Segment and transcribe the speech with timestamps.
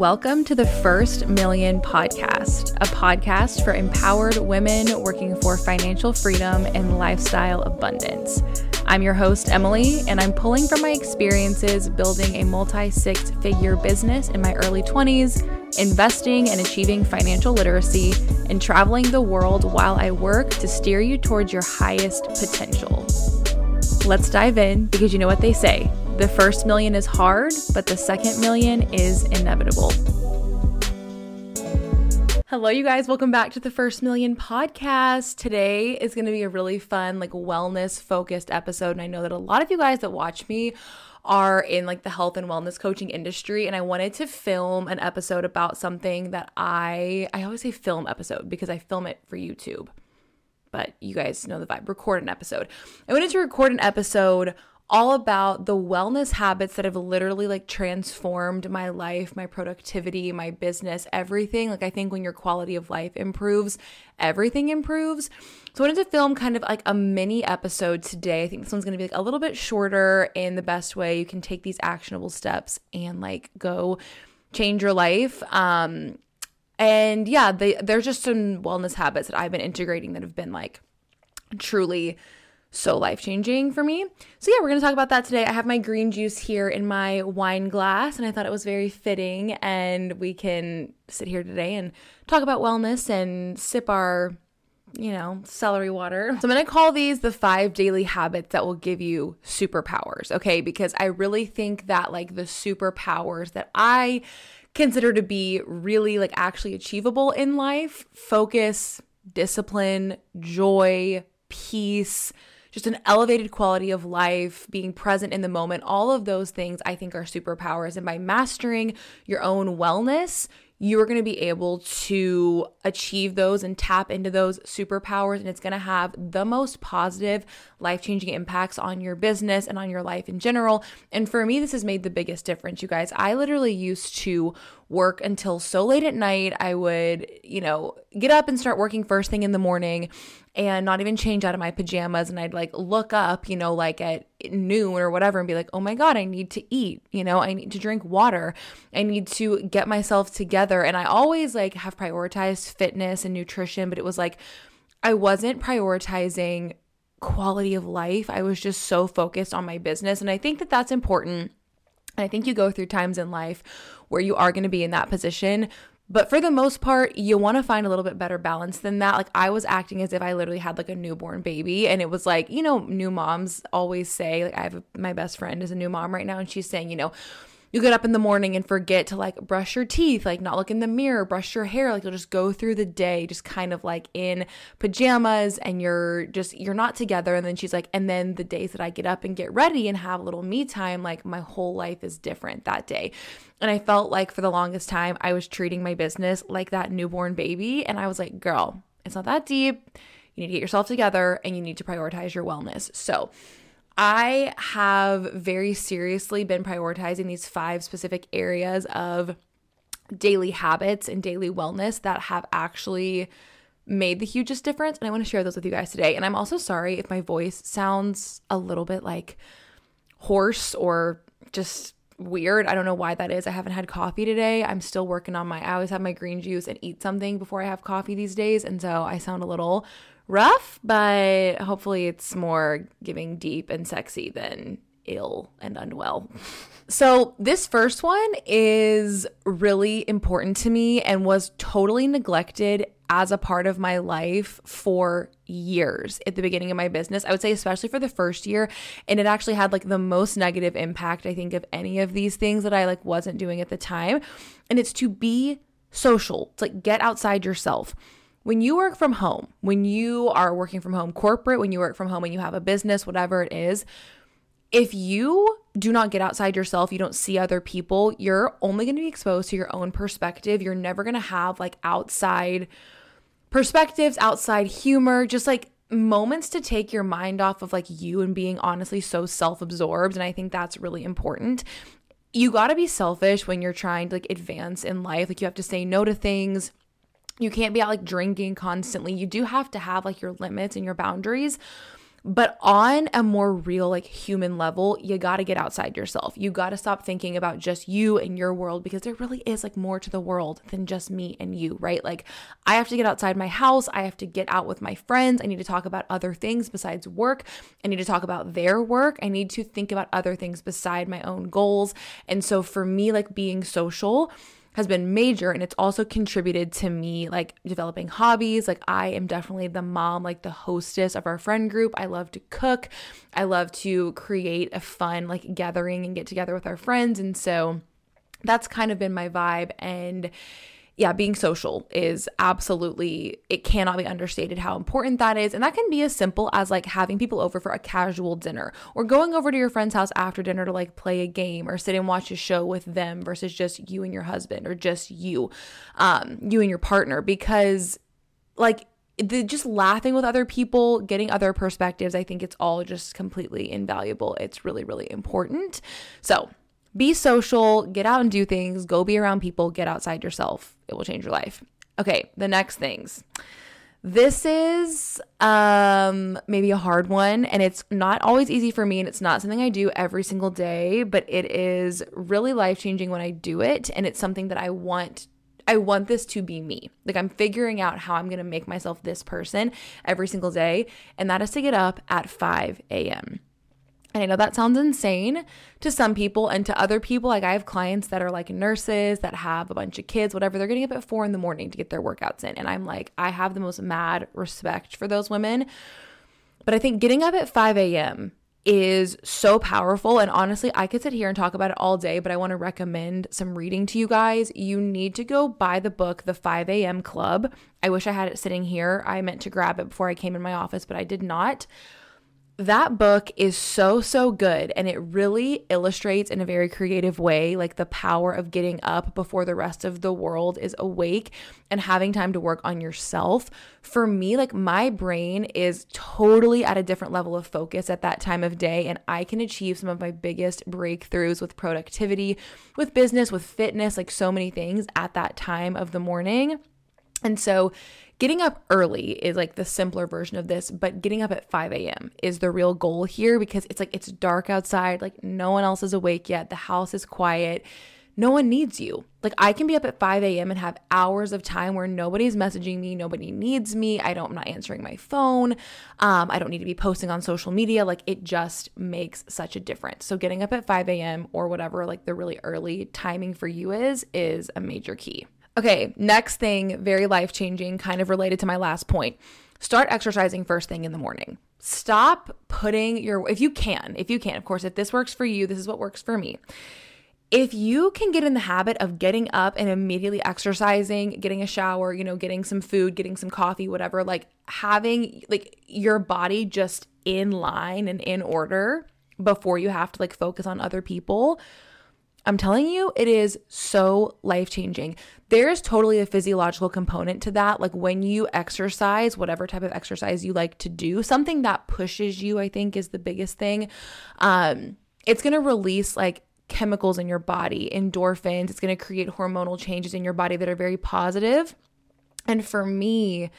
[0.00, 6.64] Welcome to the First Million Podcast, a podcast for empowered women working for financial freedom
[6.64, 8.42] and lifestyle abundance.
[8.86, 13.76] I'm your host, Emily, and I'm pulling from my experiences building a multi six figure
[13.76, 18.14] business in my early 20s, investing and achieving financial literacy,
[18.48, 23.06] and traveling the world while I work to steer you towards your highest potential.
[24.06, 25.90] Let's dive in because you know what they say
[26.20, 29.90] the first million is hard, but the second million is inevitable.
[32.48, 33.08] Hello, you guys.
[33.08, 35.36] Welcome back to the First Million podcast.
[35.36, 38.90] Today is going to be a really fun, like wellness focused episode.
[38.90, 40.74] And I know that a lot of you guys that watch me
[41.24, 45.00] are in like the health and wellness coaching industry and I wanted to film an
[45.00, 49.38] episode about something that I I always say film episode because I film it for
[49.38, 49.88] YouTube.
[50.70, 51.88] But you guys know the vibe.
[51.88, 52.68] Record an episode.
[53.08, 54.54] I wanted to record an episode
[54.90, 60.50] all about the wellness habits that have literally like transformed my life, my productivity, my
[60.50, 61.70] business, everything.
[61.70, 63.78] Like I think when your quality of life improves,
[64.18, 65.30] everything improves.
[65.74, 68.42] So I wanted to film kind of like a mini episode today.
[68.42, 70.96] I think this one's going to be like a little bit shorter in the best
[70.96, 73.98] way you can take these actionable steps and like go
[74.52, 75.40] change your life.
[75.52, 76.18] Um
[76.80, 80.50] and yeah, they, there's just some wellness habits that I've been integrating that have been
[80.50, 80.80] like
[81.58, 82.16] truly
[82.70, 84.06] so life changing for me.
[84.38, 85.44] So, yeah, we're to talk about that today.
[85.44, 88.64] I have my green juice here in my wine glass, and I thought it was
[88.64, 89.52] very fitting.
[89.54, 91.90] And we can sit here today and
[92.28, 94.36] talk about wellness and sip our,
[94.92, 96.36] you know, celery water.
[96.40, 100.60] So, I'm to call these the five daily habits that will give you superpowers, okay?
[100.60, 104.22] Because I really think that, like, the superpowers that I
[104.74, 109.00] consider to be really, like, actually achievable in life focus,
[109.32, 112.32] discipline, joy, peace
[112.70, 116.80] just an elevated quality of life, being present in the moment, all of those things
[116.86, 117.96] I think are superpowers.
[117.96, 118.94] And by mastering
[119.26, 120.48] your own wellness,
[120.82, 125.36] you're going to be able to achieve those and tap into those superpowers.
[125.36, 127.44] And it's going to have the most positive,
[127.78, 130.82] life changing impacts on your business and on your life in general.
[131.12, 133.12] And for me, this has made the biggest difference, you guys.
[133.14, 134.54] I literally used to
[134.90, 136.52] work until so late at night.
[136.60, 140.10] I would, you know, get up and start working first thing in the morning
[140.56, 142.28] and not even change out of my pajamas.
[142.28, 145.70] And I'd like look up, you know, like at noon or whatever and be like,
[145.72, 147.06] oh my God, I need to eat.
[147.12, 148.52] You know, I need to drink water.
[148.92, 150.82] I need to get myself together.
[150.82, 154.38] And I always like have prioritized fitness and nutrition, but it was like
[155.04, 156.74] I wasn't prioritizing
[157.20, 158.28] quality of life.
[158.28, 160.20] I was just so focused on my business.
[160.20, 161.52] And I think that that's important.
[162.16, 163.62] And I think you go through times in life
[164.10, 165.68] where you are going to be in that position
[166.12, 168.98] but for the most part, you want to find a little bit better balance than
[168.98, 169.14] that.
[169.16, 172.10] Like I was acting as if I literally had like a newborn baby and it
[172.10, 175.62] was like, you know, new moms always say, like I have a, my best friend
[175.62, 177.12] is a new mom right now and she's saying, you know,
[177.72, 180.56] you get up in the morning and forget to like brush your teeth, like not
[180.56, 183.44] look in the mirror, brush your hair, like you'll just go through the day just
[183.44, 184.44] kind of like in
[184.80, 188.72] pajamas and you're just you're not together and then she's like and then the days
[188.72, 191.40] that I get up and get ready and have a little me time, like my
[191.40, 193.12] whole life is different that day.
[193.60, 196.90] And I felt like for the longest time I was treating my business like that
[196.90, 199.98] newborn baby and I was like, "Girl, it's not that deep.
[200.34, 203.30] You need to get yourself together and you need to prioritize your wellness." So,
[204.02, 209.36] I have very seriously been prioritizing these five specific areas of
[210.16, 213.28] daily habits and daily wellness that have actually
[213.86, 214.96] made the hugest difference.
[214.96, 216.16] And I want to share those with you guys today.
[216.16, 219.36] And I'm also sorry if my voice sounds a little bit like
[220.16, 221.20] hoarse or
[221.52, 222.66] just weird.
[222.68, 223.46] I don't know why that is.
[223.46, 224.64] I haven't had coffee today.
[224.64, 227.60] I'm still working on my, I always have my green juice and eat something before
[227.60, 228.64] I have coffee these days.
[228.64, 229.84] And so I sound a little
[230.30, 236.30] rough, but hopefully it's more giving deep and sexy than ill and unwell.
[236.88, 243.38] So, this first one is really important to me and was totally neglected as a
[243.38, 247.24] part of my life for years at the beginning of my business.
[247.24, 248.68] I would say, especially for the first year.
[249.08, 252.36] And it actually had like the most negative impact, I think, of any of these
[252.36, 254.20] things that I like wasn't doing at the time.
[254.68, 255.60] And it's to be
[255.90, 257.94] social, to like get outside yourself
[258.42, 261.96] when you work from home, when you are working from home corporate, when you work
[261.96, 263.84] from home and you have a business, whatever it is,
[264.72, 268.96] if you do not get outside yourself, you don't see other people, you're only going
[268.96, 270.62] to be exposed to your own perspective.
[270.62, 272.68] You're never going to have like outside
[273.50, 278.34] perspectives, outside humor, just like moments to take your mind off of like you and
[278.34, 280.14] being honestly so self absorbed.
[280.14, 281.64] And I think that's really important.
[282.32, 285.28] You got to be selfish when you're trying to like advance in life.
[285.28, 286.70] Like you have to say no to things
[287.40, 289.12] you can't be out like drinking constantly.
[289.12, 291.58] You do have to have like your limits and your boundaries.
[292.22, 296.34] But on a more real, like human level, you got to get outside yourself.
[296.36, 299.64] You got to stop thinking about just you and your world because there really is
[299.64, 302.04] like more to the world than just me and you, right?
[302.04, 302.24] Like,
[302.66, 303.88] I have to get outside my house.
[303.94, 305.40] I have to get out with my friends.
[305.42, 307.44] I need to talk about other things besides work.
[307.82, 309.18] I need to talk about their work.
[309.22, 311.94] I need to think about other things beside my own goals.
[312.28, 314.30] And so, for me, like being social,
[314.74, 318.68] has been major and it's also contributed to me like developing hobbies.
[318.68, 321.92] Like i am definitely the mom like the hostess of our friend group.
[321.96, 322.88] I love to cook.
[323.34, 327.36] I love to create a fun like gathering and get together with our friends and
[327.36, 327.80] so
[328.42, 330.30] that's kind of been my vibe and
[331.00, 335.54] yeah, being social is absolutely, it cannot be understated how important that is.
[335.54, 338.70] And that can be as simple as like having people over for a casual dinner
[338.94, 341.78] or going over to your friend's house after dinner to like play a game or
[341.78, 345.10] sit and watch a show with them versus just you and your husband or just
[345.10, 345.48] you,
[345.94, 347.22] um, you and your partner.
[347.22, 347.98] Because
[348.58, 348.84] like,
[349.16, 353.72] the, just laughing with other people, getting other perspectives, I think it's all just completely
[353.72, 354.36] invaluable.
[354.38, 355.80] It's really, really important.
[356.20, 356.50] So,
[356.96, 360.76] be social, get out and do things, go be around people, get outside yourself.
[360.88, 361.62] It will change your life.
[361.98, 363.22] Okay, the next things.
[364.02, 369.06] This is um maybe a hard one and it's not always easy for me and
[369.06, 373.30] it's not something I do every single day, but it is really life-changing when I
[373.30, 375.28] do it and it's something that I want
[375.68, 376.90] I want this to be me.
[377.04, 379.70] Like I'm figuring out how I'm to make myself this person
[380.04, 380.86] every single day
[381.18, 383.40] and that is to get up at 5 a.m.
[384.12, 385.44] And I know that sounds insane
[385.80, 387.28] to some people and to other people.
[387.28, 390.58] Like I have clients that are like nurses that have a bunch of kids, whatever.
[390.58, 392.56] They're getting up at four in the morning to get their workouts in.
[392.56, 395.66] And I'm like, I have the most mad respect for those women.
[396.64, 398.32] But I think getting up at 5 a.m.
[398.64, 400.18] is so powerful.
[400.18, 402.50] And honestly, I could sit here and talk about it all day, but I want
[402.50, 404.50] to recommend some reading to you guys.
[404.56, 407.00] You need to go buy the book, The 5 a.m.
[407.00, 407.52] Club.
[407.82, 409.04] I wish I had it sitting here.
[409.06, 411.66] I meant to grab it before I came in my office, but I did not
[412.60, 417.56] that book is so so good and it really illustrates in a very creative way
[417.56, 421.30] like the power of getting up before the rest of the world is awake
[421.70, 423.48] and having time to work on yourself.
[423.80, 428.20] For me like my brain is totally at a different level of focus at that
[428.20, 432.36] time of day and I can achieve some of my biggest breakthroughs with productivity
[432.76, 436.58] with business with fitness like so many things at that time of the morning
[437.22, 437.72] and so
[438.20, 441.72] Getting up early is like the simpler version of this, but getting up at 5
[441.72, 442.10] a.m.
[442.22, 445.82] is the real goal here because it's like it's dark outside, like no one else
[445.82, 447.64] is awake yet, the house is quiet.
[448.18, 449.06] No one needs you.
[449.22, 450.50] Like I can be up at 5 a.m.
[450.50, 453.98] and have hours of time where nobody's messaging me, nobody needs me.
[454.00, 455.52] I don't, I'm not answering my phone.
[456.00, 457.86] Um, I don't need to be posting on social media.
[457.86, 460.04] Like it just makes such a difference.
[460.04, 461.26] So getting up at 5 a.m.
[461.32, 465.26] or whatever like the really early timing for you is, is a major key.
[465.60, 469.18] Okay, next thing, very life changing, kind of related to my last point.
[469.58, 471.36] Start exercising first thing in the morning.
[471.58, 475.26] Stop putting your, if you can, if you can, of course, if this works for
[475.26, 476.38] you, this is what works for me.
[477.30, 481.46] If you can get in the habit of getting up and immediately exercising, getting a
[481.46, 486.46] shower, you know, getting some food, getting some coffee, whatever, like having like your body
[486.46, 488.86] just in line and in order
[489.22, 491.38] before you have to like focus on other people,
[492.30, 494.94] I'm telling you, it is so life changing.
[495.30, 497.58] There is totally a physiological component to that.
[497.60, 502.22] Like when you exercise, whatever type of exercise you like to do, something that pushes
[502.22, 503.68] you, I think, is the biggest thing.
[504.20, 508.48] Um, it's going to release like chemicals in your body, endorphins.
[508.48, 511.56] It's going to create hormonal changes in your body that are very positive.
[512.28, 513.32] And for me,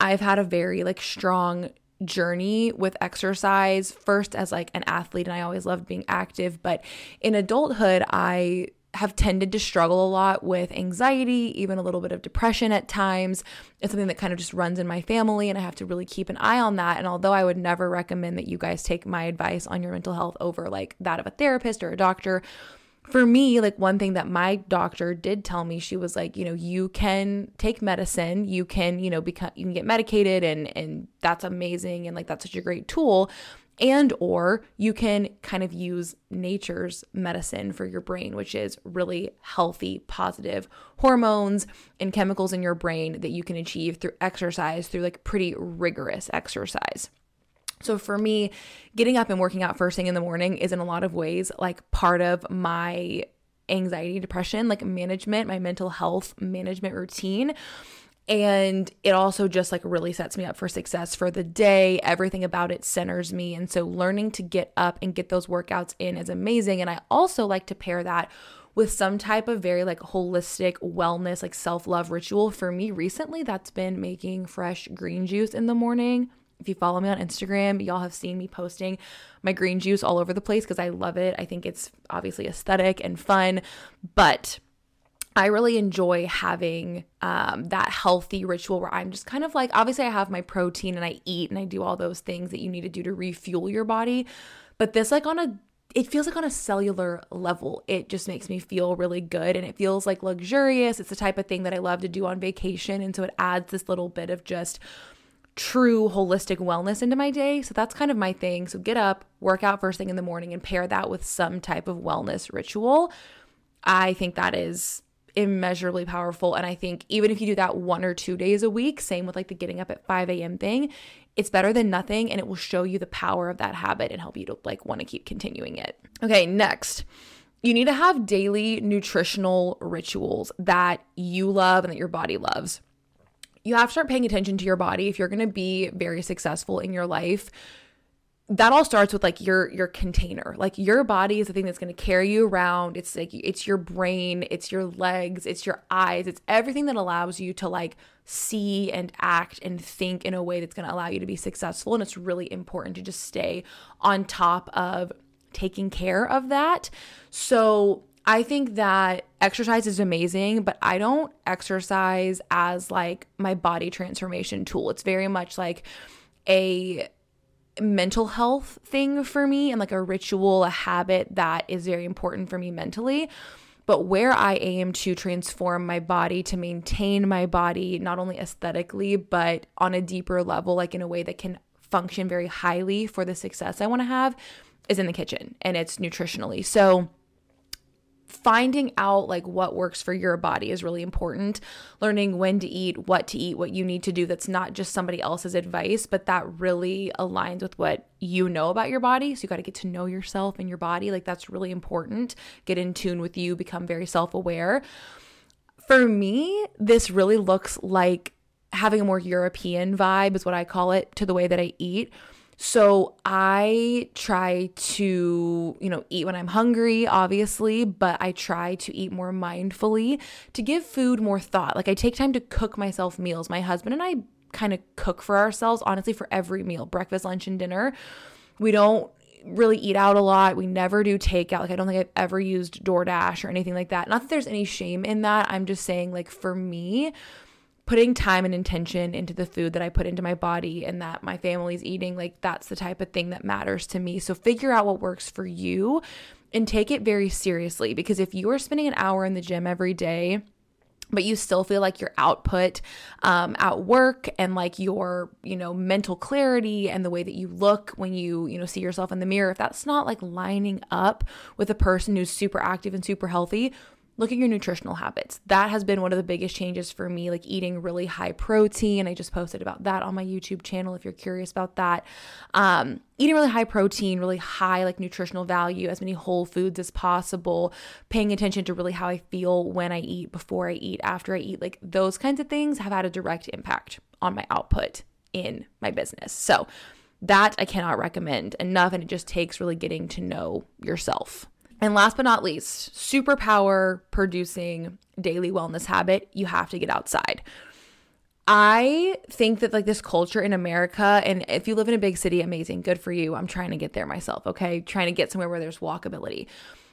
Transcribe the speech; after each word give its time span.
I've 0.00 0.20
had 0.20 0.38
a 0.38 0.44
very 0.44 0.84
like 0.84 1.00
strong 1.00 1.70
journey 2.06 2.72
with 2.72 2.96
exercise 3.00 3.92
first 3.92 4.34
as 4.34 4.52
like 4.52 4.70
an 4.74 4.84
athlete 4.86 5.26
and 5.26 5.34
I 5.34 5.40
always 5.42 5.66
loved 5.66 5.86
being 5.86 6.04
active 6.08 6.62
but 6.62 6.84
in 7.20 7.34
adulthood 7.34 8.04
I 8.10 8.68
have 8.94 9.16
tended 9.16 9.52
to 9.52 9.58
struggle 9.58 10.06
a 10.06 10.10
lot 10.10 10.44
with 10.44 10.70
anxiety, 10.70 11.52
even 11.56 11.78
a 11.78 11.82
little 11.82 12.00
bit 12.00 12.12
of 12.12 12.20
depression 12.20 12.72
at 12.72 12.88
times. 12.88 13.42
It's 13.80 13.90
something 13.90 14.08
that 14.08 14.18
kind 14.18 14.32
of 14.32 14.38
just 14.38 14.52
runs 14.52 14.78
in 14.78 14.86
my 14.86 15.00
family, 15.00 15.48
and 15.48 15.58
I 15.58 15.62
have 15.62 15.74
to 15.76 15.86
really 15.86 16.04
keep 16.04 16.28
an 16.28 16.36
eye 16.36 16.60
on 16.60 16.76
that. 16.76 16.98
And 16.98 17.06
although 17.06 17.32
I 17.32 17.44
would 17.44 17.56
never 17.56 17.88
recommend 17.88 18.36
that 18.36 18.48
you 18.48 18.58
guys 18.58 18.82
take 18.82 19.06
my 19.06 19.24
advice 19.24 19.66
on 19.66 19.82
your 19.82 19.92
mental 19.92 20.12
health 20.12 20.36
over 20.40 20.68
like 20.68 20.94
that 21.00 21.20
of 21.20 21.26
a 21.26 21.30
therapist 21.30 21.82
or 21.82 21.90
a 21.90 21.96
doctor, 21.96 22.42
for 23.04 23.26
me, 23.26 23.60
like 23.60 23.78
one 23.78 23.98
thing 23.98 24.12
that 24.14 24.28
my 24.28 24.56
doctor 24.56 25.14
did 25.14 25.44
tell 25.44 25.64
me, 25.64 25.78
she 25.78 25.96
was 25.96 26.14
like, 26.14 26.36
you 26.36 26.44
know, 26.44 26.54
you 26.54 26.88
can 26.90 27.50
take 27.58 27.82
medicine, 27.82 28.46
you 28.46 28.64
can, 28.64 28.98
you 28.98 29.10
know, 29.10 29.20
become 29.20 29.50
you 29.54 29.64
can 29.64 29.74
get 29.74 29.84
medicated 29.84 30.44
and 30.44 30.74
and 30.76 31.08
that's 31.20 31.44
amazing 31.44 32.06
and 32.06 32.16
like 32.16 32.26
that's 32.26 32.44
such 32.44 32.56
a 32.56 32.60
great 32.60 32.88
tool. 32.88 33.30
And 33.80 34.12
or 34.20 34.62
you 34.76 34.92
can 34.92 35.30
kind 35.40 35.64
of 35.64 35.72
use 35.72 36.14
nature's 36.30 37.04
medicine 37.12 37.72
for 37.72 37.84
your 37.86 38.00
brain, 38.00 38.36
which 38.36 38.54
is 38.54 38.78
really 38.84 39.30
healthy, 39.40 40.00
positive 40.06 40.68
hormones 40.98 41.66
and 41.98 42.12
chemicals 42.12 42.52
in 42.52 42.62
your 42.62 42.74
brain 42.74 43.20
that 43.22 43.30
you 43.30 43.42
can 43.42 43.56
achieve 43.56 43.96
through 43.96 44.12
exercise, 44.20 44.86
through 44.86 45.00
like 45.00 45.24
pretty 45.24 45.54
rigorous 45.56 46.30
exercise. 46.32 47.10
So 47.82 47.98
for 47.98 48.18
me, 48.18 48.50
getting 48.96 49.16
up 49.16 49.30
and 49.30 49.38
working 49.40 49.62
out 49.62 49.76
first 49.76 49.96
thing 49.96 50.06
in 50.06 50.14
the 50.14 50.20
morning 50.20 50.58
is 50.58 50.72
in 50.72 50.78
a 50.78 50.84
lot 50.84 51.04
of 51.04 51.14
ways 51.14 51.50
like 51.58 51.88
part 51.90 52.20
of 52.20 52.48
my 52.50 53.24
anxiety, 53.68 54.20
depression, 54.20 54.68
like 54.68 54.84
management, 54.84 55.48
my 55.48 55.58
mental 55.58 55.90
health 55.90 56.34
management 56.40 56.94
routine. 56.94 57.54
And 58.28 58.90
it 59.02 59.10
also 59.10 59.48
just 59.48 59.72
like 59.72 59.80
really 59.84 60.12
sets 60.12 60.38
me 60.38 60.44
up 60.44 60.56
for 60.56 60.68
success 60.68 61.14
for 61.14 61.30
the 61.30 61.42
day. 61.42 61.98
Everything 62.02 62.44
about 62.44 62.70
it 62.70 62.84
centers 62.84 63.32
me. 63.32 63.54
And 63.54 63.68
so 63.68 63.84
learning 63.84 64.30
to 64.32 64.42
get 64.42 64.72
up 64.76 64.98
and 65.02 65.14
get 65.14 65.28
those 65.28 65.48
workouts 65.48 65.94
in 65.98 66.16
is 66.16 66.28
amazing. 66.28 66.80
And 66.80 66.88
I 66.88 67.00
also 67.10 67.46
like 67.46 67.66
to 67.66 67.74
pair 67.74 68.04
that 68.04 68.30
with 68.74 68.92
some 68.92 69.18
type 69.18 69.48
of 69.48 69.60
very 69.60 69.84
like 69.84 70.00
holistic 70.00 70.74
wellness, 70.78 71.42
like 71.42 71.54
self 71.54 71.86
love 71.86 72.10
ritual. 72.10 72.50
For 72.50 72.70
me 72.70 72.90
recently, 72.90 73.42
that's 73.42 73.70
been 73.70 74.00
making 74.00 74.46
fresh 74.46 74.88
green 74.94 75.26
juice 75.26 75.52
in 75.52 75.66
the 75.66 75.74
morning 75.74 76.30
If 76.62 76.68
you 76.68 76.74
follow 76.74 77.00
me 77.00 77.08
on 77.08 77.18
Instagram, 77.18 77.84
y'all 77.84 78.00
have 78.00 78.14
seen 78.14 78.38
me 78.38 78.48
posting 78.48 78.96
my 79.42 79.52
green 79.52 79.80
juice 79.80 80.02
all 80.02 80.18
over 80.18 80.32
the 80.32 80.40
place 80.40 80.64
because 80.64 80.78
I 80.78 80.88
love 80.88 81.16
it. 81.16 81.34
I 81.38 81.44
think 81.44 81.66
it's 81.66 81.90
obviously 82.08 82.46
aesthetic 82.46 83.04
and 83.04 83.20
fun, 83.20 83.60
but 84.14 84.60
I 85.34 85.46
really 85.46 85.76
enjoy 85.76 86.26
having 86.26 87.04
um, 87.20 87.64
that 87.64 87.88
healthy 87.88 88.44
ritual 88.44 88.80
where 88.80 88.94
I'm 88.94 89.10
just 89.10 89.26
kind 89.26 89.44
of 89.44 89.54
like, 89.54 89.70
obviously, 89.74 90.04
I 90.04 90.10
have 90.10 90.30
my 90.30 90.40
protein 90.40 90.94
and 90.94 91.04
I 91.04 91.20
eat 91.24 91.50
and 91.50 91.58
I 91.58 91.64
do 91.64 91.82
all 91.82 91.96
those 91.96 92.20
things 92.20 92.50
that 92.50 92.60
you 92.60 92.70
need 92.70 92.82
to 92.82 92.88
do 92.88 93.02
to 93.02 93.12
refuel 93.12 93.68
your 93.68 93.84
body. 93.84 94.26
But 94.78 94.92
this, 94.92 95.10
like, 95.10 95.26
on 95.26 95.38
a 95.38 95.58
it 95.94 96.06
feels 96.06 96.26
like 96.26 96.36
on 96.36 96.44
a 96.44 96.50
cellular 96.50 97.22
level, 97.30 97.82
it 97.86 98.08
just 98.08 98.28
makes 98.28 98.48
me 98.48 98.58
feel 98.58 98.96
really 98.96 99.20
good 99.20 99.56
and 99.56 99.66
it 99.66 99.76
feels 99.76 100.06
like 100.06 100.22
luxurious. 100.22 100.98
It's 100.98 101.10
the 101.10 101.16
type 101.16 101.38
of 101.38 101.46
thing 101.46 101.64
that 101.64 101.74
I 101.74 101.78
love 101.78 102.00
to 102.00 102.08
do 102.08 102.26
on 102.26 102.40
vacation. 102.40 103.02
And 103.02 103.14
so 103.14 103.24
it 103.24 103.34
adds 103.38 103.70
this 103.70 103.88
little 103.88 104.08
bit 104.08 104.30
of 104.30 104.44
just 104.44 104.78
true 105.54 106.08
holistic 106.08 106.56
wellness 106.56 107.02
into 107.02 107.16
my 107.16 107.30
day. 107.30 107.62
So 107.62 107.74
that's 107.74 107.94
kind 107.94 108.10
of 108.10 108.16
my 108.16 108.32
thing. 108.32 108.68
So 108.68 108.78
get 108.78 108.96
up, 108.96 109.24
work 109.40 109.62
out 109.62 109.80
first 109.80 109.98
thing 109.98 110.10
in 110.10 110.16
the 110.16 110.22
morning, 110.22 110.52
and 110.52 110.62
pair 110.62 110.86
that 110.86 111.10
with 111.10 111.24
some 111.24 111.60
type 111.60 111.88
of 111.88 111.98
wellness 111.98 112.52
ritual. 112.52 113.12
I 113.84 114.14
think 114.14 114.34
that 114.36 114.54
is 114.54 115.02
immeasurably 115.34 116.04
powerful. 116.04 116.54
And 116.54 116.66
I 116.66 116.74
think 116.74 117.04
even 117.08 117.30
if 117.30 117.40
you 117.40 117.46
do 117.46 117.54
that 117.56 117.76
one 117.76 118.04
or 118.04 118.14
two 118.14 118.36
days 118.36 118.62
a 118.62 118.70
week, 118.70 119.00
same 119.00 119.26
with 119.26 119.36
like 119.36 119.48
the 119.48 119.54
getting 119.54 119.80
up 119.80 119.90
at 119.90 120.06
5 120.06 120.30
a.m. 120.30 120.58
thing, 120.58 120.90
it's 121.36 121.50
better 121.50 121.72
than 121.72 121.90
nothing 121.90 122.30
and 122.30 122.38
it 122.38 122.46
will 122.46 122.54
show 122.54 122.82
you 122.82 122.98
the 122.98 123.06
power 123.06 123.48
of 123.48 123.58
that 123.58 123.74
habit 123.74 124.12
and 124.12 124.20
help 124.20 124.36
you 124.36 124.46
to 124.46 124.58
like 124.64 124.84
want 124.84 125.00
to 125.00 125.06
keep 125.06 125.24
continuing 125.24 125.78
it. 125.78 125.98
Okay, 126.22 126.46
next. 126.46 127.04
You 127.62 127.74
need 127.74 127.86
to 127.86 127.92
have 127.92 128.26
daily 128.26 128.80
nutritional 128.80 129.78
rituals 129.80 130.52
that 130.58 131.02
you 131.16 131.50
love 131.50 131.84
and 131.84 131.92
that 131.92 131.98
your 131.98 132.08
body 132.08 132.36
loves. 132.36 132.80
You 133.64 133.76
have 133.76 133.88
to 133.88 133.92
start 133.92 134.08
paying 134.08 134.24
attention 134.24 134.58
to 134.58 134.64
your 134.64 134.76
body. 134.76 135.08
If 135.08 135.18
you're 135.18 135.28
going 135.28 135.38
to 135.38 135.46
be 135.46 135.90
very 135.90 136.22
successful 136.22 136.80
in 136.80 136.92
your 136.92 137.06
life 137.06 137.50
that 138.56 138.72
all 138.72 138.84
starts 138.84 139.12
with 139.14 139.22
like 139.22 139.40
your 139.40 139.70
your 139.72 139.86
container. 139.86 140.54
Like 140.58 140.76
your 140.76 141.04
body 141.04 141.40
is 141.40 141.46
the 141.46 141.52
thing 141.52 141.64
that's 141.64 141.78
going 141.78 141.94
to 141.94 142.02
carry 142.02 142.30
you 142.30 142.46
around. 142.46 142.96
It's 142.96 143.16
like 143.16 143.30
it's 143.32 143.66
your 143.66 143.78
brain 143.78 144.44
it's 144.50 144.70
your 144.70 144.84
legs 144.84 145.46
it's 145.46 145.64
your 145.64 145.82
eyes 145.90 146.26
it's 146.26 146.40
everything 146.48 146.86
that 146.86 146.96
allows 146.96 147.40
you 147.40 147.54
to 147.54 147.68
like 147.68 147.96
see 148.24 148.92
and 148.92 149.10
act 149.20 149.58
and 149.62 149.82
think 149.82 150.24
in 150.24 150.34
a 150.34 150.42
way 150.42 150.60
that's 150.60 150.74
going 150.74 150.86
to 150.86 150.94
allow 150.94 151.08
you 151.08 151.18
to 151.20 151.26
be 151.26 151.36
successful. 151.36 151.94
And 151.94 152.02
it's 152.02 152.16
really 152.16 152.52
important 152.52 152.96
to 152.96 153.02
just 153.02 153.20
stay 153.20 153.64
on 154.00 154.24
top 154.24 154.68
of 154.74 155.12
taking 155.52 155.88
care 155.88 156.28
of 156.28 156.48
that. 156.50 156.90
So 157.30 158.02
I 158.24 158.42
think 158.42 158.76
that 158.76 159.24
exercise 159.40 159.86
is 159.86 159.98
amazing, 159.98 160.62
but 160.62 160.78
I 160.80 160.98
don't 160.98 161.32
exercise 161.46 162.40
as 162.50 162.90
like 162.90 163.26
my 163.38 163.54
body 163.54 163.90
transformation 163.90 164.64
tool. 164.64 164.90
It's 164.90 165.02
very 165.02 165.28
much 165.28 165.58
like 165.58 165.82
a 166.48 167.08
mental 167.80 168.26
health 168.26 168.78
thing 168.84 169.24
for 169.24 169.46
me 169.46 169.70
and 169.70 169.80
like 169.80 169.92
a 169.92 170.00
ritual, 170.00 170.64
a 170.64 170.70
habit 170.70 171.28
that 171.32 171.64
is 171.68 171.86
very 171.86 172.04
important 172.04 172.48
for 172.48 172.58
me 172.58 172.70
mentally. 172.70 173.28
But 173.86 174.04
where 174.04 174.32
I 174.32 174.54
aim 174.54 174.92
to 174.92 175.16
transform 175.16 175.86
my 175.86 175.98
body, 175.98 176.44
to 176.44 176.56
maintain 176.56 177.26
my 177.26 177.46
body, 177.46 177.98
not 177.98 178.20
only 178.20 178.38
aesthetically, 178.38 179.16
but 179.16 179.66
on 179.78 179.94
a 179.94 180.00
deeper 180.00 180.44
level, 180.44 180.76
like 180.76 180.94
in 180.94 181.02
a 181.02 181.08
way 181.08 181.24
that 181.24 181.38
can 181.38 181.58
function 181.74 182.28
very 182.28 182.46
highly 182.46 183.08
for 183.08 183.24
the 183.24 183.34
success 183.34 183.80
I 183.80 183.88
want 183.88 184.00
to 184.00 184.06
have, 184.06 184.36
is 184.88 185.00
in 185.00 185.06
the 185.06 185.12
kitchen 185.12 185.56
and 185.62 185.76
it's 185.76 185.96
nutritionally. 185.96 186.64
So, 186.64 187.08
finding 188.32 188.92
out 188.96 189.28
like 189.28 189.46
what 189.46 189.76
works 189.76 190.00
for 190.00 190.14
your 190.14 190.36
body 190.36 190.70
is 190.70 190.82
really 190.82 191.02
important. 191.02 191.60
Learning 192.00 192.38
when 192.38 192.58
to 192.60 192.66
eat, 192.66 193.06
what 193.06 193.26
to 193.28 193.38
eat, 193.38 193.58
what 193.58 193.72
you 193.72 193.84
need 193.84 194.02
to 194.04 194.12
do 194.12 194.26
that's 194.26 194.48
not 194.48 194.72
just 194.72 194.92
somebody 194.92 195.20
else's 195.20 195.54
advice, 195.54 196.06
but 196.06 196.26
that 196.26 196.46
really 196.58 197.12
aligns 197.18 197.62
with 197.62 197.78
what 197.78 198.08
you 198.20 198.48
know 198.48 198.70
about 198.70 198.88
your 198.88 199.00
body. 199.00 199.34
So 199.34 199.42
you 199.42 199.48
got 199.48 199.56
to 199.56 199.62
get 199.62 199.74
to 199.76 199.86
know 199.86 200.06
yourself 200.06 200.58
and 200.58 200.68
your 200.68 200.78
body. 200.78 201.10
Like 201.10 201.24
that's 201.24 201.50
really 201.50 201.70
important. 201.70 202.34
Get 202.64 202.78
in 202.78 202.94
tune 202.94 203.20
with 203.20 203.36
you, 203.36 203.54
become 203.54 203.86
very 203.86 204.06
self-aware. 204.06 204.82
For 205.86 206.08
me, 206.08 206.66
this 206.78 207.10
really 207.10 207.36
looks 207.36 207.78
like 207.82 208.32
having 208.72 209.02
a 209.02 209.04
more 209.04 209.18
European 209.18 209.96
vibe 209.96 210.34
is 210.34 210.44
what 210.44 210.54
I 210.54 210.64
call 210.64 210.92
it 210.92 211.14
to 211.16 211.26
the 211.26 211.34
way 211.34 211.46
that 211.46 211.60
I 211.60 211.74
eat 211.78 212.12
so 212.56 213.16
I 213.24 214.10
try 214.14 214.70
to, 214.74 215.76
you 215.80 215.90
know, 215.90 216.04
eat 216.10 216.26
when 216.26 216.36
I'm 216.36 216.48
hungry, 216.48 217.06
obviously, 217.06 217.84
but 217.84 218.16
I 218.20 218.32
try 218.32 218.74
to 218.76 218.94
eat 218.94 219.10
more 219.10 219.32
mindfully 219.32 220.20
to 220.52 220.62
give 220.62 220.84
food 220.84 221.20
more 221.20 221.40
thought. 221.40 221.76
Like 221.76 221.88
I 221.88 221.94
take 221.94 222.14
time 222.14 222.32
to 222.34 222.40
cook 222.40 222.78
myself 222.78 223.18
meals. 223.18 223.50
My 223.50 223.60
husband 223.60 223.94
and 223.94 224.02
I 224.02 224.16
kind 224.52 224.72
of 224.72 224.80
cook 224.96 225.22
for 225.22 225.38
ourselves, 225.38 225.82
honestly, 225.84 226.12
for 226.12 226.28
every 226.30 226.62
meal 226.62 226.86
breakfast, 226.86 227.24
lunch, 227.24 227.46
and 227.46 227.58
dinner. 227.58 227.94
We 228.58 228.70
don't 228.70 229.10
really 229.44 229.78
eat 229.78 229.96
out 229.96 230.16
a 230.16 230.20
lot. 230.20 230.56
We 230.56 230.66
never 230.66 231.02
do 231.02 231.18
takeout. 231.18 231.60
Like 231.60 231.70
I 231.70 231.76
don't 231.76 231.86
think 231.86 232.00
I've 232.00 232.22
ever 232.22 232.38
used 232.38 232.84
DoorDash 232.84 233.44
or 233.44 233.48
anything 233.48 233.74
like 233.74 233.88
that. 233.88 234.08
Not 234.08 234.22
that 234.22 234.30
there's 234.30 234.46
any 234.46 234.64
shame 234.64 235.04
in 235.04 235.22
that. 235.22 235.50
I'm 235.50 235.66
just 235.66 235.84
saying 235.84 236.12
like 236.12 236.30
for 236.30 236.54
me, 236.54 237.12
putting 237.92 238.14
time 238.14 238.46
and 238.46 238.54
intention 238.54 239.14
into 239.14 239.34
the 239.34 239.44
food 239.44 239.74
that 239.74 239.82
I 239.82 239.90
put 239.90 240.06
into 240.06 240.22
my 240.22 240.32
body 240.32 240.86
and 240.86 241.02
that 241.02 241.22
my 241.22 241.36
family's 241.36 241.84
eating, 241.84 242.16
like 242.16 242.40
that's 242.40 242.68
the 242.68 242.74
type 242.74 243.02
of 243.02 243.10
thing 243.10 243.28
that 243.28 243.44
matters 243.44 243.86
to 243.88 243.98
me. 243.98 244.18
So 244.18 244.34
figure 244.34 244.72
out 244.72 244.86
what 244.86 245.00
works 245.00 245.28
for 245.28 245.44
you 245.44 246.00
and 246.54 246.66
take 246.66 246.90
it 246.90 247.02
very 247.02 247.28
seriously 247.28 247.92
because 247.92 248.18
if 248.18 248.34
you 248.34 248.48
are 248.48 248.58
spending 248.58 248.86
an 248.86 248.94
hour 248.96 249.26
in 249.26 249.34
the 249.34 249.42
gym 249.42 249.66
every 249.66 249.92
day, 249.92 250.40
but 251.10 251.24
you 251.24 251.36
still 251.36 251.64
feel 251.64 251.82
like 251.82 252.00
your 252.00 252.12
output 252.16 252.80
um, 253.22 253.54
at 253.58 253.80
work 253.80 254.26
and 254.38 254.54
like 254.54 254.78
your 254.78 255.28
you 255.42 255.56
know 255.56 255.74
mental 255.74 256.16
clarity 256.16 256.88
and 256.88 257.04
the 257.04 257.10
way 257.10 257.22
that 257.22 257.34
you 257.34 257.48
look 257.48 257.92
when 257.96 258.14
you 258.14 258.46
you 258.46 258.58
know 258.58 258.64
see 258.64 258.80
yourself 258.80 259.12
in 259.12 259.20
the 259.20 259.26
mirror 259.26 259.50
if 259.50 259.58
that's 259.58 259.84
not 259.84 260.06
like 260.06 260.22
lining 260.22 260.80
up 260.90 261.24
with 261.58 261.68
a 261.68 261.74
person 261.74 262.16
who's 262.16 262.30
super 262.30 262.62
active 262.62 262.94
and 262.94 263.04
super 263.04 263.28
healthy 263.28 263.70
look 264.16 264.30
at 264.30 264.38
your 264.38 264.48
nutritional 264.48 264.96
habits. 264.96 265.40
That 265.46 265.70
has 265.70 265.84
been 265.84 266.02
one 266.02 266.12
of 266.12 266.16
the 266.16 266.22
biggest 266.22 266.54
changes 266.54 266.92
for 266.92 267.08
me, 267.08 267.30
like 267.30 267.46
eating 267.46 267.80
really 267.80 268.06
high 268.06 268.32
protein. 268.32 269.06
I 269.06 269.14
just 269.14 269.32
posted 269.32 269.62
about 269.62 269.84
that 269.84 270.02
on 270.02 270.14
my 270.14 270.24
YouTube 270.24 270.62
channel 270.62 270.94
if 270.94 271.04
you're 271.04 271.12
curious 271.12 271.50
about 271.50 271.76
that. 271.76 272.04
Um, 272.54 273.00
eating 273.18 273.34
really 273.34 273.48
high 273.48 273.64
protein, 273.64 274.20
really 274.20 274.36
high 274.36 274.84
like 274.84 275.00
nutritional 275.00 275.44
value, 275.44 275.88
as 275.88 276.00
many 276.00 276.12
whole 276.12 276.44
foods 276.44 276.78
as 276.78 276.90
possible, 276.90 277.72
paying 278.10 278.32
attention 278.32 278.64
to 278.66 278.74
really 278.74 278.92
how 278.92 279.08
I 279.08 279.18
feel 279.18 279.70
when 279.70 279.92
I 279.92 280.00
eat, 280.00 280.30
before 280.30 280.68
I 280.68 280.74
eat, 280.74 281.00
after 281.02 281.34
I 281.34 281.38
eat, 281.38 281.62
like 281.62 281.78
those 281.82 282.18
kinds 282.18 282.40
of 282.40 282.48
things 282.48 282.78
have 282.78 282.92
had 282.92 283.06
a 283.06 283.10
direct 283.10 283.48
impact 283.52 284.00
on 284.20 284.34
my 284.34 284.46
output 284.50 285.02
in 285.32 285.66
my 285.80 285.90
business. 285.90 286.32
So, 286.32 286.66
that 287.22 287.54
I 287.56 287.64
cannot 287.64 287.98
recommend 287.98 288.56
enough. 288.58 288.92
And 288.92 289.02
it 289.02 289.08
just 289.08 289.28
takes 289.28 289.60
really 289.60 289.76
getting 289.76 290.08
to 290.08 290.20
know 290.20 290.64
yourself. 290.82 291.46
And 291.82 291.94
last 291.94 292.16
but 292.16 292.22
not 292.22 292.44
least, 292.44 292.94
superpower 292.94 294.02
producing 294.12 294.98
daily 295.20 295.50
wellness 295.50 295.86
habit, 295.86 296.28
you 296.32 296.46
have 296.46 296.70
to 296.70 296.78
get 296.78 296.88
outside. 296.88 297.42
I 298.46 299.16
think 299.28 299.58
that 299.60 299.72
like 299.72 299.84
this 299.84 300.00
culture 300.00 300.40
in 300.40 300.52
America, 300.52 301.20
and 301.24 301.44
if 301.48 301.66
you 301.66 301.74
live 301.74 301.88
in 301.88 301.94
a 301.94 301.98
big 301.98 302.16
city, 302.16 302.40
amazing, 302.40 302.82
good 302.82 303.00
for 303.00 303.10
you. 303.10 303.34
I'm 303.34 303.48
trying 303.48 303.70
to 303.70 303.76
get 303.76 303.94
there 303.94 304.06
myself, 304.06 304.46
okay? 304.46 304.80
Trying 304.80 305.06
to 305.06 305.12
get 305.12 305.32
somewhere 305.32 305.48
where 305.48 305.58
there's 305.58 305.78
walkability. 305.78 306.46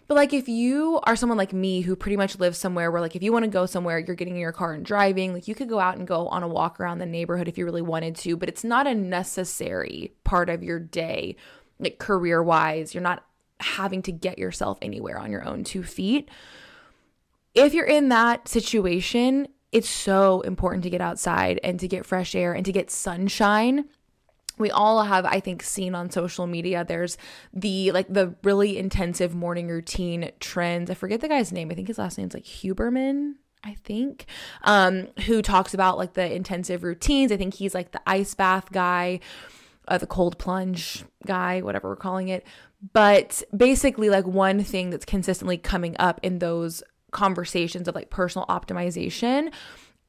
But 0.08 0.16
like 0.16 0.34
if 0.34 0.50
you 0.50 1.00
are 1.04 1.16
someone 1.16 1.38
like 1.38 1.54
me 1.54 1.82
who 1.82 1.96
pretty 1.96 2.18
much 2.18 2.40
lives 2.40 2.58
somewhere 2.58 2.90
where 2.90 3.00
like 3.00 3.16
if 3.16 3.22
you 3.22 3.32
want 3.32 3.46
to 3.46 3.52
go 3.52 3.68
somewhere, 3.68 4.00
you're 4.00 4.16
getting 4.16 4.34
in 4.34 4.42
your 4.42 4.52
car 4.52 4.74
and 4.74 4.84
driving, 4.84 5.34
like 5.34 5.48
you 5.48 5.54
could 5.54 5.70
go 5.70 5.80
out 5.80 5.98
and 5.98 6.08
go 6.08 6.28
on 6.30 6.42
a 6.42 6.48
walk 6.48 6.80
around 6.80 6.98
the 6.98 7.06
neighborhood 7.06 7.48
if 7.48 7.60
you 7.60 7.66
really 7.66 7.84
wanted 7.84 8.16
to, 8.16 8.36
but 8.36 8.50
it's 8.50 8.64
not 8.64 8.88
a 8.88 8.96
necessary 8.96 10.16
part 10.24 10.50
of 10.50 10.64
your 10.64 10.80
day, 10.80 11.36
like 11.78 12.00
career 12.00 12.42
wise. 12.42 12.96
You're 12.96 13.04
not 13.04 13.24
having 13.60 14.02
to 14.04 14.12
get 14.12 14.38
yourself 14.38 14.78
anywhere 14.82 15.20
on 15.20 15.32
your 15.32 15.46
own 15.46 15.64
two 15.64 15.84
feet. 15.84 16.30
If 17.56 17.74
you're 17.74 17.86
in 17.86 18.10
that 18.10 18.48
situation, 18.48 19.48
it's 19.72 19.90
so 19.90 20.42
important 20.42 20.84
to 20.84 20.90
get 20.90 21.02
outside 21.02 21.60
and 21.64 21.80
to 21.80 21.88
get 21.88 22.06
fresh 22.06 22.36
air 22.36 22.54
and 22.54 22.66
to 22.66 22.72
get 22.72 22.90
sunshine. 22.90 23.86
We 24.58 24.72
all 24.72 25.04
have, 25.04 25.26
I 25.26 25.40
think, 25.40 25.64
seen 25.64 25.96
on 25.96 26.10
social 26.10 26.46
media. 26.46 26.84
There's 26.84 27.18
the 27.54 27.92
like 27.92 28.14
the 28.14 28.36
really 28.44 28.78
intensive 28.78 29.34
morning 29.34 29.70
routine 29.70 30.32
trends. 30.40 30.90
I 30.90 30.96
forget 30.96 31.22
the 31.22 31.30
guy's 31.30 31.52
name. 31.52 31.72
I 31.72 31.76
think 31.76 31.88
his 31.88 31.98
last 31.98 32.18
name's 32.18 32.34
like 32.34 32.44
Huberman. 32.44 33.36
I 33.64 33.74
think, 33.84 34.26
um, 34.64 35.08
who 35.26 35.42
talks 35.42 35.74
about 35.74 35.98
like 35.98 36.14
the 36.14 36.34
intensive 36.34 36.84
routines. 36.84 37.32
I 37.32 37.38
think 37.38 37.56
he's 37.56 37.74
like 37.74 37.92
the 37.92 38.02
ice 38.08 38.34
bath 38.34 38.72
guy, 38.72 39.20
uh, 39.90 39.98
the 39.98 40.08
cold 40.08 40.38
plunge 40.38 41.04
guy, 41.26 41.62
whatever 41.62 41.90
we're 41.90 41.96
calling 41.96 42.30
it. 42.30 42.46
But 42.94 43.44
basically, 43.56 44.10
like 44.10 44.26
one 44.26 44.64
thing 44.64 44.90
that's 44.90 45.06
consistently 45.06 45.58
coming 45.58 45.96
up 46.00 46.20
in 46.24 46.40
those 46.40 46.82
conversations 47.12 47.88
of 47.88 47.96
like 47.96 48.10
personal 48.10 48.46
optimization 48.48 49.52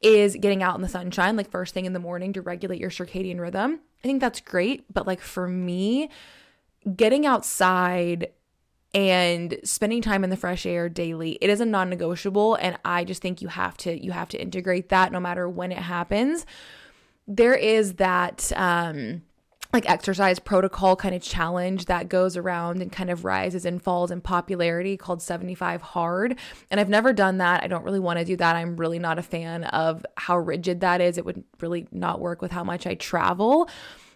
is 0.01 0.37
getting 0.37 0.63
out 0.63 0.77
in 0.77 0.83
the 0.83 0.89
sunshine, 0.89 1.37
like 1.37 1.51
first 1.51 1.75
thing 1.75 1.85
in 1.85 1.93
the 1.93 1.99
morning 1.99 2.33
to 2.33 2.43
regulate 2.43 2.81
your 2.81 2.91
circadian 2.91 3.41
rhythm. 3.41 3.81
I 4.03 4.07
think 4.07 4.21
that's 4.21 4.41
great. 4.41 4.85
But 4.93 5.07
like 5.07 5.21
for 5.21 5.49
me, 5.49 6.11
getting 6.97 7.27
outside 7.27 8.29
and 8.95 9.59
spending 9.63 10.03
time 10.03 10.25
in 10.25 10.31
the 10.31 10.37
fresh 10.37 10.67
air 10.67 10.89
daily 10.89 11.39
it 11.41 11.49
is 11.49 11.61
a 11.61 11.67
non-negotiable 11.67 12.57
and 12.57 12.77
i 12.85 13.05
just 13.05 13.23
think 13.23 13.41
you 13.41 13.47
have 13.47 13.77
to 13.77 14.03
you 14.05 14.11
have 14.11 14.29
to 14.29 14.41
integrate 14.41 14.89
that 14.89 15.13
no 15.13 15.21
matter 15.21 15.49
when 15.49 15.71
it 15.71 15.79
happens 15.79 16.45
there 17.29 17.55
is 17.55 17.95
that 17.95 18.51
um 18.57 19.23
like 19.73 19.89
exercise 19.89 20.39
protocol 20.39 20.97
kind 20.97 21.15
of 21.15 21.23
challenge 21.23 21.87
that 21.87 22.09
goes 22.09 22.37
around 22.37 22.83
and 22.83 22.91
kind 22.91 23.11
of 23.11 23.25
rises 23.25 23.65
and 23.65 23.83
falls 23.83 24.11
in 24.11 24.21
popularity 24.21 24.97
called 24.97 25.23
75 25.23 25.83
hard. 25.83 26.39
And 26.71 26.81
i've 26.81 26.89
never 26.89 27.13
done 27.13 27.39
that. 27.39 27.63
I 27.63 27.67
don't 27.67 27.85
really 27.85 28.01
want 28.01 28.19
to 28.19 28.25
do 28.25 28.37
that. 28.37 28.57
I'm 28.57 28.77
really 28.77 28.99
not 28.99 29.19
a 29.19 29.23
fan 29.23 29.65
of 29.65 30.05
how 30.17 30.39
rigid 30.39 30.81
that 30.81 31.01
is. 31.01 31.19
It 31.19 31.25
would 31.25 31.45
really 31.61 31.87
not 31.93 32.21
work 32.21 32.43
with 32.43 32.51
how 32.51 32.65
much 32.65 32.87
i 32.87 32.95
travel. 32.95 33.69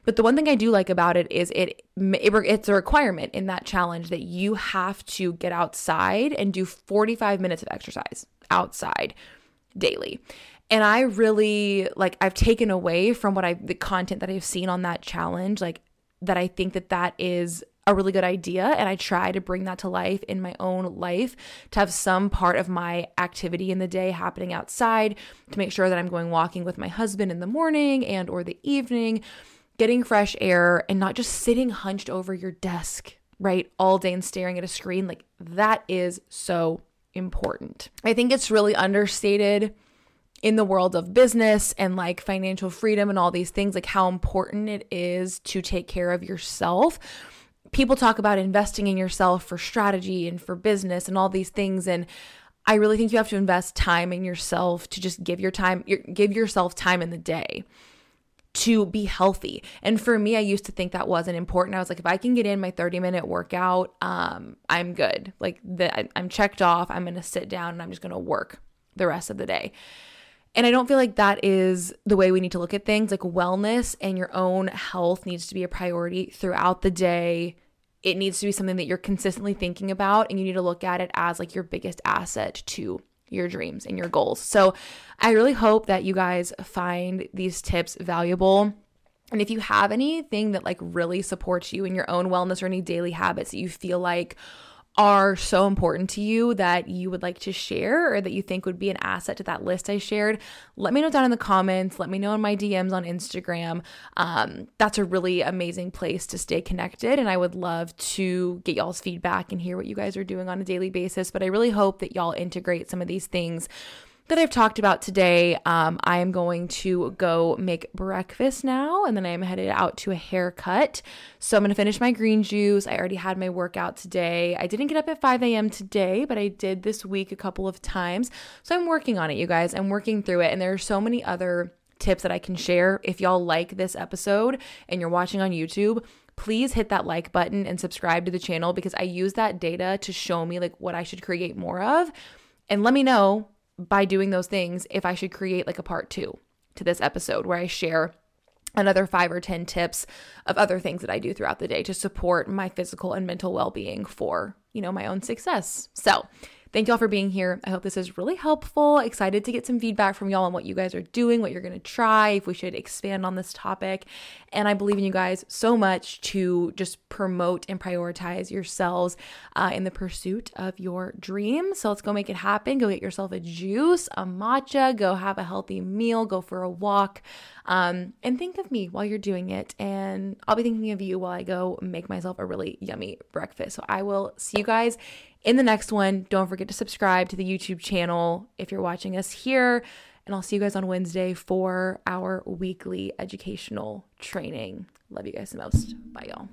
But 0.04 0.16
the 0.16 0.22
one 0.22 0.36
thing 0.36 0.48
I 0.48 0.54
do 0.54 0.70
like 0.70 0.90
about 0.90 1.16
it 1.16 1.26
is 1.30 1.50
it, 1.54 1.82
it 1.96 2.34
it's 2.34 2.68
a 2.68 2.74
requirement 2.74 3.32
in 3.34 3.46
that 3.46 3.64
challenge 3.64 4.10
that 4.10 4.20
you 4.20 4.54
have 4.54 5.04
to 5.06 5.32
get 5.34 5.50
outside 5.50 6.32
and 6.34 6.52
do 6.52 6.64
45 6.66 7.40
minutes 7.40 7.62
of 7.62 7.68
exercise 7.70 8.26
outside 8.50 9.14
daily. 9.76 10.20
And 10.70 10.82
I 10.82 11.00
really 11.00 11.88
like 11.96 12.16
I've 12.20 12.34
taken 12.34 12.70
away 12.70 13.12
from 13.12 13.34
what 13.34 13.44
I 13.44 13.54
the 13.54 13.74
content 13.74 14.20
that 14.20 14.30
I've 14.30 14.44
seen 14.44 14.68
on 14.68 14.82
that 14.82 15.02
challenge 15.02 15.60
like 15.60 15.82
that 16.22 16.36
I 16.36 16.46
think 16.46 16.72
that 16.72 16.88
that 16.88 17.14
is 17.18 17.62
a 17.86 17.94
really 17.94 18.12
good 18.12 18.24
idea 18.24 18.64
and 18.64 18.88
I 18.88 18.96
try 18.96 19.30
to 19.30 19.40
bring 19.40 19.64
that 19.64 19.78
to 19.78 19.88
life 19.88 20.22
in 20.24 20.40
my 20.40 20.54
own 20.58 20.96
life 20.96 21.36
to 21.72 21.80
have 21.80 21.92
some 21.92 22.30
part 22.30 22.56
of 22.56 22.68
my 22.68 23.08
activity 23.18 23.70
in 23.70 23.78
the 23.78 23.88
day 23.88 24.10
happening 24.10 24.52
outside 24.52 25.16
to 25.50 25.58
make 25.58 25.70
sure 25.70 25.88
that 25.88 25.98
I'm 25.98 26.08
going 26.08 26.30
walking 26.30 26.64
with 26.64 26.78
my 26.78 26.88
husband 26.88 27.30
in 27.30 27.40
the 27.40 27.46
morning 27.46 28.06
and 28.06 28.30
or 28.30 28.42
the 28.42 28.58
evening 28.62 29.22
getting 29.76 30.02
fresh 30.02 30.34
air 30.40 30.84
and 30.88 30.98
not 30.98 31.14
just 31.14 31.32
sitting 31.32 31.70
hunched 31.70 32.08
over 32.08 32.32
your 32.32 32.52
desk 32.52 33.16
right 33.38 33.70
all 33.78 33.98
day 33.98 34.12
and 34.12 34.24
staring 34.24 34.56
at 34.56 34.64
a 34.64 34.68
screen 34.68 35.06
like 35.06 35.24
that 35.38 35.84
is 35.88 36.20
so 36.28 36.80
important. 37.12 37.90
I 38.02 38.14
think 38.14 38.32
it's 38.32 38.50
really 38.50 38.74
understated 38.74 39.74
in 40.44 40.56
the 40.56 40.64
world 40.64 40.94
of 40.94 41.14
business 41.14 41.72
and 41.78 41.96
like 41.96 42.20
financial 42.20 42.68
freedom 42.68 43.08
and 43.08 43.18
all 43.18 43.30
these 43.30 43.48
things, 43.48 43.74
like 43.74 43.86
how 43.86 44.08
important 44.08 44.68
it 44.68 44.86
is 44.90 45.38
to 45.38 45.62
take 45.62 45.88
care 45.88 46.12
of 46.12 46.22
yourself. 46.22 46.98
People 47.72 47.96
talk 47.96 48.18
about 48.18 48.36
investing 48.36 48.86
in 48.86 48.98
yourself 48.98 49.42
for 49.42 49.56
strategy 49.56 50.28
and 50.28 50.38
for 50.40 50.54
business 50.54 51.08
and 51.08 51.16
all 51.16 51.30
these 51.30 51.48
things. 51.48 51.88
And 51.88 52.04
I 52.66 52.74
really 52.74 52.98
think 52.98 53.10
you 53.10 53.16
have 53.16 53.30
to 53.30 53.36
invest 53.36 53.74
time 53.74 54.12
in 54.12 54.22
yourself 54.22 54.86
to 54.90 55.00
just 55.00 55.24
give 55.24 55.40
your 55.40 55.50
time, 55.50 55.82
give 56.12 56.34
yourself 56.34 56.74
time 56.74 57.00
in 57.00 57.08
the 57.08 57.16
day 57.16 57.64
to 58.52 58.84
be 58.84 59.06
healthy. 59.06 59.64
And 59.82 59.98
for 59.98 60.18
me, 60.18 60.36
I 60.36 60.40
used 60.40 60.66
to 60.66 60.72
think 60.72 60.92
that 60.92 61.08
wasn't 61.08 61.38
important. 61.38 61.74
I 61.74 61.78
was 61.78 61.88
like, 61.88 62.00
if 62.00 62.06
I 62.06 62.18
can 62.18 62.34
get 62.34 62.44
in 62.44 62.60
my 62.60 62.70
30 62.70 63.00
minute 63.00 63.26
workout, 63.26 63.94
um, 64.02 64.58
I'm 64.68 64.92
good. 64.92 65.32
Like 65.40 65.58
that, 65.64 66.12
I'm 66.14 66.28
checked 66.28 66.60
off. 66.60 66.90
I'm 66.90 67.04
going 67.04 67.14
to 67.14 67.22
sit 67.22 67.48
down 67.48 67.72
and 67.72 67.80
I'm 67.80 67.88
just 67.88 68.02
going 68.02 68.12
to 68.12 68.18
work 68.18 68.60
the 68.94 69.06
rest 69.06 69.30
of 69.30 69.38
the 69.38 69.46
day. 69.46 69.72
And 70.54 70.66
I 70.66 70.70
don't 70.70 70.86
feel 70.86 70.96
like 70.96 71.16
that 71.16 71.44
is 71.44 71.92
the 72.06 72.16
way 72.16 72.30
we 72.30 72.40
need 72.40 72.52
to 72.52 72.58
look 72.58 72.74
at 72.74 72.84
things. 72.84 73.10
Like 73.10 73.20
wellness 73.20 73.96
and 74.00 74.16
your 74.16 74.34
own 74.34 74.68
health 74.68 75.26
needs 75.26 75.46
to 75.48 75.54
be 75.54 75.64
a 75.64 75.68
priority 75.68 76.26
throughout 76.26 76.82
the 76.82 76.90
day. 76.90 77.56
It 78.02 78.16
needs 78.16 78.38
to 78.40 78.46
be 78.46 78.52
something 78.52 78.76
that 78.76 78.86
you're 78.86 78.98
consistently 78.98 79.54
thinking 79.54 79.90
about, 79.90 80.26
and 80.28 80.38
you 80.38 80.44
need 80.44 80.52
to 80.52 80.62
look 80.62 80.84
at 80.84 81.00
it 81.00 81.10
as 81.14 81.38
like 81.38 81.54
your 81.54 81.64
biggest 81.64 82.02
asset 82.04 82.62
to 82.66 83.00
your 83.30 83.48
dreams 83.48 83.86
and 83.86 83.98
your 83.98 84.08
goals. 84.08 84.40
So 84.40 84.74
I 85.18 85.30
really 85.30 85.54
hope 85.54 85.86
that 85.86 86.04
you 86.04 86.14
guys 86.14 86.52
find 86.62 87.28
these 87.32 87.62
tips 87.62 87.96
valuable. 87.98 88.74
And 89.32 89.40
if 89.40 89.50
you 89.50 89.58
have 89.58 89.90
anything 89.90 90.52
that 90.52 90.64
like 90.64 90.78
really 90.80 91.22
supports 91.22 91.72
you 91.72 91.84
in 91.84 91.94
your 91.94 92.08
own 92.08 92.28
wellness 92.28 92.62
or 92.62 92.66
any 92.66 92.82
daily 92.82 93.12
habits 93.12 93.50
that 93.50 93.58
you 93.58 93.68
feel 93.68 93.98
like 93.98 94.36
are 94.96 95.34
so 95.34 95.66
important 95.66 96.08
to 96.08 96.20
you 96.20 96.54
that 96.54 96.88
you 96.88 97.10
would 97.10 97.22
like 97.22 97.40
to 97.40 97.52
share 97.52 98.14
or 98.14 98.20
that 98.20 98.32
you 98.32 98.42
think 98.42 98.64
would 98.64 98.78
be 98.78 98.90
an 98.90 98.96
asset 99.00 99.36
to 99.36 99.42
that 99.42 99.64
list 99.64 99.90
I 99.90 99.98
shared, 99.98 100.38
let 100.76 100.94
me 100.94 101.00
know 101.00 101.10
down 101.10 101.24
in 101.24 101.32
the 101.32 101.36
comments. 101.36 101.98
Let 101.98 102.08
me 102.08 102.18
know 102.18 102.32
in 102.34 102.40
my 102.40 102.54
DMs 102.54 102.92
on 102.92 103.04
Instagram. 103.04 103.82
Um, 104.16 104.68
that's 104.78 104.98
a 104.98 105.04
really 105.04 105.40
amazing 105.40 105.90
place 105.90 106.26
to 106.28 106.38
stay 106.38 106.60
connected. 106.60 107.18
And 107.18 107.28
I 107.28 107.36
would 107.36 107.56
love 107.56 107.96
to 107.96 108.62
get 108.64 108.76
y'all's 108.76 109.00
feedback 109.00 109.50
and 109.50 109.60
hear 109.60 109.76
what 109.76 109.86
you 109.86 109.96
guys 109.96 110.16
are 110.16 110.24
doing 110.24 110.48
on 110.48 110.60
a 110.60 110.64
daily 110.64 110.90
basis. 110.90 111.32
But 111.32 111.42
I 111.42 111.46
really 111.46 111.70
hope 111.70 111.98
that 111.98 112.14
y'all 112.14 112.32
integrate 112.32 112.88
some 112.88 113.02
of 113.02 113.08
these 113.08 113.26
things 113.26 113.68
that 114.28 114.38
I've 114.38 114.50
talked 114.50 114.78
about 114.78 115.02
today. 115.02 115.58
Um, 115.66 116.00
I 116.02 116.18
am 116.18 116.32
going 116.32 116.68
to 116.68 117.10
go 117.18 117.56
make 117.58 117.92
breakfast 117.92 118.64
now, 118.64 119.04
and 119.04 119.16
then 119.16 119.26
I'm 119.26 119.42
headed 119.42 119.68
out 119.68 119.98
to 119.98 120.12
a 120.12 120.14
haircut. 120.14 121.02
So 121.38 121.56
I'm 121.56 121.62
going 121.62 121.68
to 121.68 121.74
finish 121.74 122.00
my 122.00 122.10
green 122.10 122.42
juice. 122.42 122.86
I 122.86 122.96
already 122.96 123.16
had 123.16 123.36
my 123.36 123.50
workout 123.50 123.98
today. 123.98 124.56
I 124.58 124.66
didn't 124.66 124.86
get 124.86 124.96
up 124.96 125.08
at 125.08 125.20
5 125.20 125.42
a.m. 125.42 125.68
today, 125.68 126.24
but 126.24 126.38
I 126.38 126.48
did 126.48 126.82
this 126.82 127.04
week 127.04 127.32
a 127.32 127.36
couple 127.36 127.68
of 127.68 127.82
times. 127.82 128.30
So 128.62 128.74
I'm 128.74 128.86
working 128.86 129.18
on 129.18 129.30
it, 129.30 129.36
you 129.36 129.46
guys. 129.46 129.74
I'm 129.74 129.90
working 129.90 130.22
through 130.22 130.40
it, 130.40 130.52
and 130.52 130.60
there 130.60 130.72
are 130.72 130.78
so 130.78 131.02
many 131.02 131.22
other 131.22 131.74
tips 131.98 132.22
that 132.22 132.32
I 132.32 132.38
can 132.38 132.56
share. 132.56 133.00
If 133.02 133.20
y'all 133.20 133.44
like 133.44 133.76
this 133.76 133.94
episode 133.94 134.60
and 134.88 135.00
you're 135.00 135.10
watching 135.10 135.42
on 135.42 135.50
YouTube, 135.50 136.02
please 136.36 136.72
hit 136.72 136.88
that 136.88 137.06
like 137.06 137.30
button 137.30 137.66
and 137.66 137.78
subscribe 137.78 138.24
to 138.24 138.30
the 138.30 138.38
channel 138.38 138.72
because 138.72 138.94
I 138.98 139.02
use 139.02 139.34
that 139.34 139.60
data 139.60 139.98
to 140.00 140.12
show 140.12 140.44
me 140.44 140.58
like 140.58 140.80
what 140.80 140.94
I 140.94 141.02
should 141.02 141.22
create 141.22 141.56
more 141.56 141.82
of. 141.82 142.10
And 142.68 142.82
let 142.82 142.94
me 142.94 143.02
know 143.02 143.48
by 143.78 144.04
doing 144.04 144.30
those 144.30 144.46
things 144.46 144.86
if 144.90 145.04
I 145.04 145.14
should 145.14 145.32
create 145.32 145.66
like 145.66 145.78
a 145.78 145.82
part 145.82 146.10
two 146.10 146.38
to 146.76 146.84
this 146.84 147.00
episode 147.00 147.46
where 147.46 147.58
I 147.58 147.66
share 147.66 148.14
another 148.74 149.06
five 149.06 149.30
or 149.30 149.40
10 149.40 149.66
tips 149.66 150.06
of 150.46 150.56
other 150.56 150.80
things 150.80 151.00
that 151.00 151.10
I 151.10 151.18
do 151.18 151.32
throughout 151.32 151.58
the 151.58 151.68
day 151.68 151.82
to 151.84 151.94
support 151.94 152.48
my 152.48 152.68
physical 152.68 153.12
and 153.12 153.26
mental 153.26 153.52
well 153.52 153.70
being 153.70 154.04
for, 154.04 154.56
you 154.72 154.82
know, 154.82 154.92
my 154.92 155.06
own 155.06 155.22
success. 155.22 155.88
So, 155.94 156.26
Thank 156.74 156.88
y'all 156.88 156.98
for 156.98 157.06
being 157.06 157.30
here. 157.30 157.60
I 157.62 157.70
hope 157.70 157.84
this 157.84 157.96
is 157.96 158.18
really 158.18 158.34
helpful. 158.34 158.98
Excited 158.98 159.44
to 159.44 159.52
get 159.52 159.64
some 159.64 159.78
feedback 159.78 160.16
from 160.16 160.28
y'all 160.28 160.42
on 160.42 160.52
what 160.52 160.64
you 160.64 160.74
guys 160.74 160.92
are 160.92 161.02
doing, 161.02 161.40
what 161.40 161.52
you're 161.52 161.60
going 161.60 161.72
to 161.72 161.78
try, 161.78 162.30
if 162.30 162.48
we 162.48 162.54
should 162.54 162.74
expand 162.74 163.24
on 163.24 163.36
this 163.36 163.52
topic. 163.52 164.06
And 164.52 164.66
I 164.66 164.74
believe 164.74 164.98
in 164.98 165.04
you 165.04 165.12
guys 165.12 165.44
so 165.46 165.76
much 165.76 166.20
to 166.22 166.72
just 166.72 167.08
promote 167.08 167.64
and 167.68 167.78
prioritize 167.78 168.50
yourselves 168.50 169.16
uh, 169.54 169.70
in 169.72 169.84
the 169.84 169.92
pursuit 169.92 170.50
of 170.56 170.76
your 170.80 171.14
dreams. 171.20 171.78
So 171.78 171.90
let's 171.90 172.02
go 172.02 172.12
make 172.12 172.28
it 172.28 172.34
happen. 172.34 172.78
Go 172.78 172.88
get 172.88 173.00
yourself 173.00 173.30
a 173.30 173.38
juice, 173.38 174.08
a 174.16 174.24
matcha, 174.24 174.96
go 174.96 175.14
have 175.14 175.38
a 175.38 175.44
healthy 175.44 175.80
meal, 175.80 176.26
go 176.26 176.40
for 176.40 176.64
a 176.64 176.70
walk. 176.70 177.22
Um, 177.66 178.14
and 178.24 178.36
think 178.36 178.58
of 178.58 178.72
me 178.72 178.88
while 178.88 179.04
you're 179.04 179.18
doing 179.18 179.50
it. 179.50 179.76
And 179.78 180.34
I'll 180.48 180.56
be 180.56 180.64
thinking 180.64 180.90
of 180.90 181.00
you 181.00 181.20
while 181.20 181.30
I 181.30 181.44
go 181.44 181.78
make 181.80 182.08
myself 182.08 182.40
a 182.40 182.44
really 182.44 182.78
yummy 182.80 183.20
breakfast. 183.30 183.76
So 183.76 183.84
I 183.88 184.02
will 184.02 184.32
see 184.36 184.58
you 184.58 184.64
guys 184.64 184.98
in 185.44 185.56
the 185.56 185.62
next 185.62 185.92
one. 185.92 186.26
Don't 186.30 186.48
forget 186.48 186.68
to 186.68 186.74
subscribe 186.74 187.28
to 187.28 187.36
the 187.36 187.44
YouTube 187.44 187.78
channel 187.78 188.48
if 188.58 188.72
you're 188.72 188.82
watching 188.82 189.16
us 189.16 189.30
here. 189.30 189.84
And 190.26 190.34
I'll 190.34 190.42
see 190.42 190.56
you 190.56 190.60
guys 190.60 190.74
on 190.74 190.86
Wednesday 190.86 191.34
for 191.34 192.00
our 192.06 192.42
weekly 192.46 193.12
educational 193.18 194.06
training. 194.18 194.86
Love 195.10 195.26
you 195.26 195.32
guys 195.32 195.50
the 195.50 195.58
most. 195.58 195.94
Bye, 196.12 196.26
y'all. 196.28 196.48